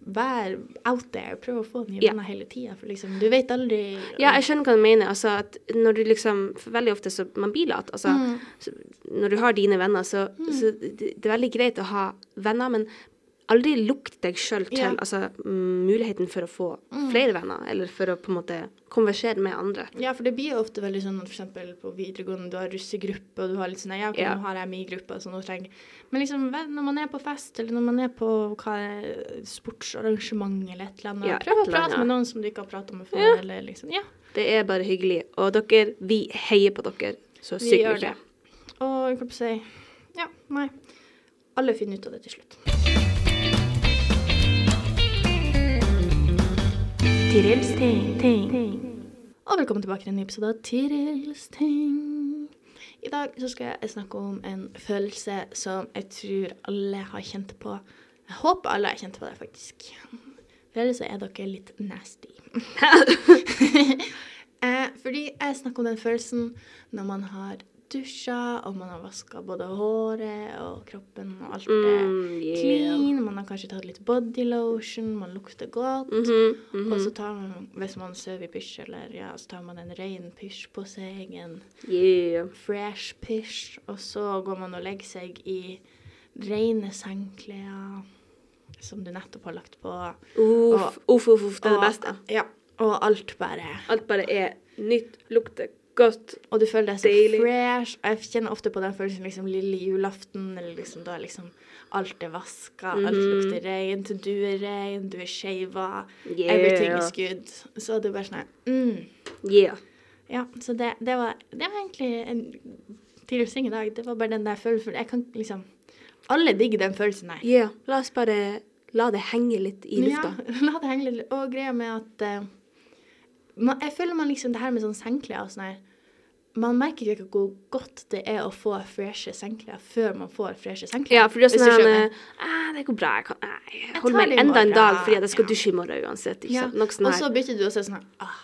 [0.07, 1.37] Vær out there.
[1.37, 2.11] Prøv å få nye Ja.
[2.13, 5.07] venner hele tida, for liksom Du vet aldri Ja, jeg skjønner hva du mener.
[5.09, 7.91] Altså at når du liksom for Veldig ofte så Man blir lat.
[7.93, 8.39] Altså, Mm.
[8.61, 8.71] så,
[9.11, 12.69] når du har dine venner, så, så det, det er veldig greit å ha venner,
[12.69, 12.87] men
[13.53, 14.95] aldri lukt deg sjøl til yeah.
[14.97, 16.69] altså, mm, muligheten for å få
[17.13, 18.59] flere venner, eller for å på en måte
[18.95, 19.85] konversere med andre.
[20.01, 23.43] Ja, for det blir jo ofte veldig sånn at eksempel på videregående du har russegruppe,
[23.43, 24.35] og du har litt sånn Ja, Ja.
[24.39, 25.69] nå har jeg min gruppe, så nå trenger
[26.11, 30.71] Men liksom, når man er på fest, eller når man er på hva er, sportsarrangement
[30.71, 32.95] eller et eller annet, Ja, prøv å prate med noen som du ikke har prata
[32.95, 33.37] med før, Ja.
[33.41, 34.03] eller liksom Ja.
[34.35, 35.25] Det er bare hyggelig.
[35.39, 37.71] Og dere, vi heier på dere så sykt mye.
[37.71, 38.15] Vi gjør det.
[38.81, 39.63] Og jeg kan si
[40.17, 40.71] Ja, nei.
[41.57, 42.74] Alle finner ut av det til slutt.
[47.35, 48.23] Tirils ting.
[49.45, 52.45] Og velkommen tilbake til en ny episode av Tirils ting.
[53.03, 57.57] I dag så skal jeg snakke om en følelse som jeg tror alle har kjent
[57.59, 57.73] på.
[58.29, 59.89] Jeg håper alle har kjent på det, faktisk.
[60.71, 62.31] For ellers er dere litt nasty.
[64.67, 66.53] eh, fordi jeg snakker om den følelsen
[66.93, 72.05] når man har dusja, og man har vaska både håret og kroppen, og alt er
[72.05, 72.59] Mm, yeah.
[72.61, 73.23] clean.
[73.25, 76.11] Man har kanskje tatt litt body lotion, man lukter godt.
[76.13, 76.93] Mhm, mhm.
[76.93, 79.95] Og så tar man, hvis man sover i pysj, eller ja, så tar man en
[79.99, 82.49] ren pysj på seg, en Yeah.
[82.67, 85.79] fresh pysj, og så går man og legger seg i
[86.37, 88.03] rene sengklær
[88.81, 89.93] som du nettopp har lagt på.
[90.37, 92.15] Uff, uff, uff, uff, det er det beste.
[92.29, 92.43] Ja,
[92.83, 96.35] og alt bare Alt bare er nytt, lukter godt.
[96.51, 97.39] Og du føler deg så Daily.
[97.41, 97.99] fresh.
[98.03, 101.51] Og jeg kjenner ofte på den følelsen liksom lille julaften, eller liksom da liksom
[101.95, 103.31] alt er vaska, alt Mhm.
[103.31, 106.55] lukter rent, du er ren, du er shava, Yeah.
[106.55, 107.47] everything is good.
[107.79, 109.07] Så det er bare sånn mm.
[109.51, 109.77] Yeah.
[110.31, 113.95] Ja, så det, det, var, det var egentlig en ting i dag.
[113.95, 114.95] Det var bare den der følelsen.
[114.95, 115.65] Jeg kan liksom
[116.31, 117.41] Alle digger den følelsen her.
[117.45, 117.69] Yeah.
[117.87, 118.61] La oss bare
[118.93, 120.35] la det henge litt i lufta.
[120.39, 121.27] Ja, la det henge litt.
[121.33, 121.87] Og greia med
[122.19, 122.47] at eh,
[123.57, 125.77] man, Jeg føler man liksom det her med sånn sengeklær og sånn her
[126.57, 130.87] Man merker ikke hvor godt det er å få freshe sengeklær før man får freshe
[130.87, 131.17] sengeklær.
[131.17, 134.19] Ja, for det er sånn en, eh, Det går bra, jeg kan Nei, jeg holder
[134.21, 136.45] meg enda en dag fordi jeg skal dusje i morgen uansett.
[136.47, 136.99] Ikke Ja, sant?
[136.99, 138.37] Sånn og så bytter du og så er sånn her, ah,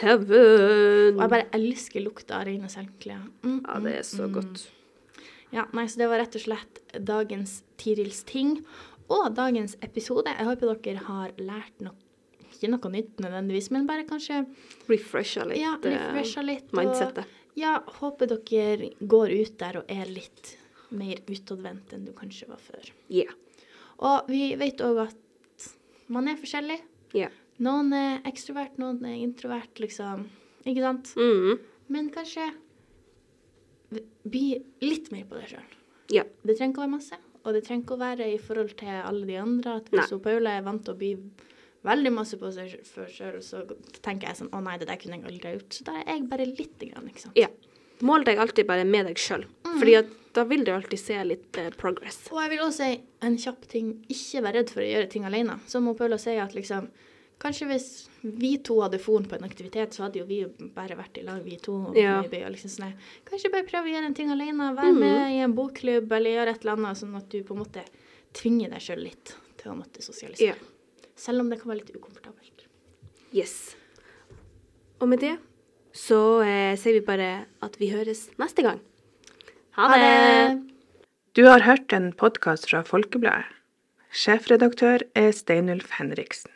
[0.00, 1.14] Heaven.
[1.14, 3.20] Og jeg bare elsker lukta av rene sengeklær.
[3.44, 4.34] Mm, Ja, det er så mm, mm.
[4.34, 4.64] godt.
[5.54, 8.56] Ja, nei, så det var rett og slett dagens Tirils ting
[9.08, 10.32] og dagens episode.
[10.34, 11.94] Jeg håper dere har lært noe,
[12.64, 14.42] ikke noe nytt nødvendigvis, men bare kanskje
[14.88, 16.72] Refresha litt ja, eh, refresha litt.
[16.76, 17.40] mindsettet.
[17.58, 20.56] Ja, håper dere går ut der og er litt
[20.94, 22.90] mer utadvendt enn du kanskje var før.
[23.08, 23.30] Yeah.
[24.02, 25.68] Og vi vet òg at
[26.12, 26.80] man er forskjellig.
[27.14, 27.34] Yeah.
[27.62, 30.26] Noen er ekstrovert, noen er introvert, liksom.
[30.66, 31.12] Ikke sant?
[31.14, 31.62] Mm.
[31.94, 32.48] Men kanskje
[34.24, 35.72] bli litt mer på deg sjøl.
[36.12, 36.28] Yeah.
[36.42, 38.94] Det trenger ikke å være masse, og det trenger ikke å være i forhold til
[38.98, 39.78] alle de andre.
[39.78, 41.12] At hvis Paula er vant til å bli
[41.84, 42.74] veldig masse på seg
[43.12, 43.62] sjøl, så
[44.00, 45.76] tenker jeg sånn Å nei, det der kunne jeg aldri ha gjort.
[45.76, 47.38] Så da er jeg bare lite grann, ikke sant.
[47.38, 47.52] ja.
[48.04, 49.78] Mål deg alltid bare med deg sjøl, Mm.
[49.80, 52.28] Fordi at da vil du alltid se litt eh, progress.
[52.30, 53.88] Og jeg vil også si en kjapp ting.
[54.10, 55.56] Ikke vær redd for å gjøre ting alene.
[55.70, 56.90] Som Paula sier, at liksom
[57.44, 57.86] Kanskje hvis
[58.22, 60.38] vi to hadde foren på en aktivitet, så hadde jo vi
[60.72, 61.74] bare vært i lag, vi to.
[61.90, 62.20] og Ja.
[62.22, 62.94] og liksom sånn.
[63.26, 64.70] Kanskje bare prøve å gjøre en ting alene.
[64.76, 65.00] Være mm.
[65.00, 67.84] med i en bokklubb eller gjøre et eller annet, sånn at du på en måte
[68.32, 70.54] tvinger deg sjøl litt til å måtte sosialisere.
[70.54, 70.73] Ja.
[71.16, 72.66] Selv om det kan være litt ukomfortabelt.
[73.34, 73.74] Yes.
[75.02, 75.36] Og med det
[75.94, 78.80] så eh, sier vi bare at vi høres neste gang.
[79.78, 80.58] Ha det!
[81.34, 83.46] Du har hørt en podkast fra Folkebladet.
[84.14, 86.50] Sjefredaktør er Steinulf Henriksen.